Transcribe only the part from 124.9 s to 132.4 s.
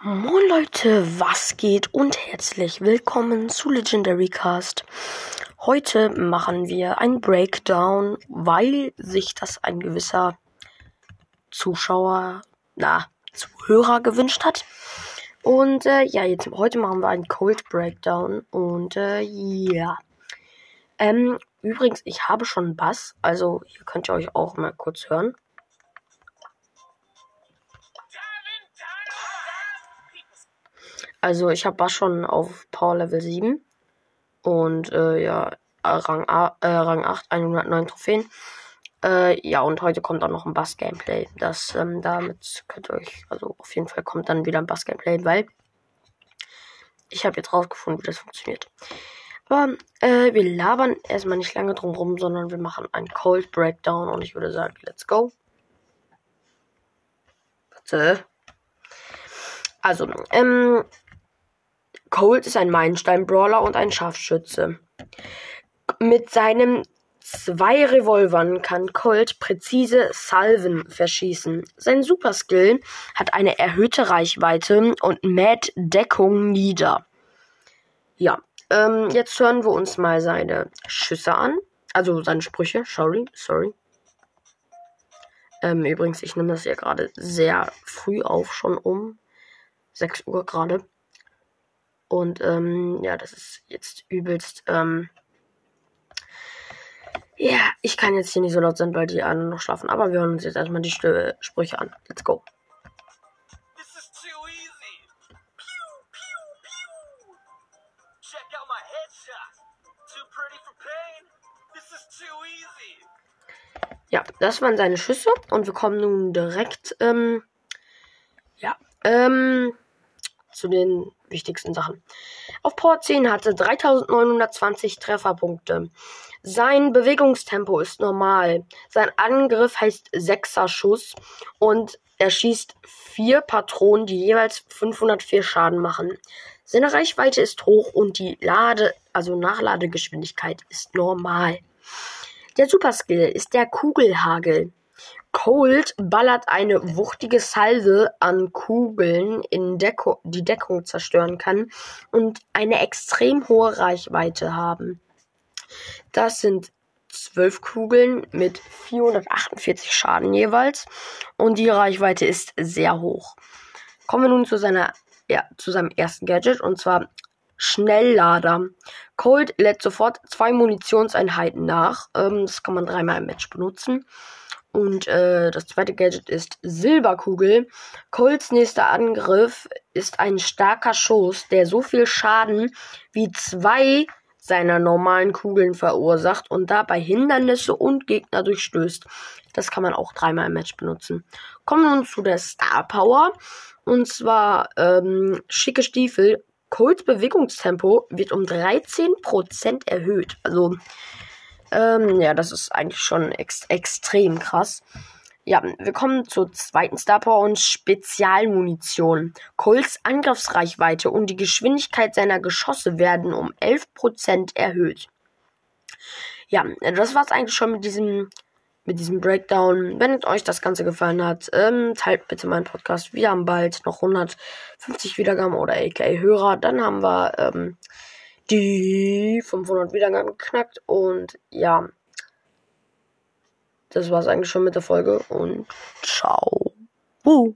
Trefferpunkte. Sein Bewegungstempo ist normal. Sein Angriff heißt Sechser-Schuss und er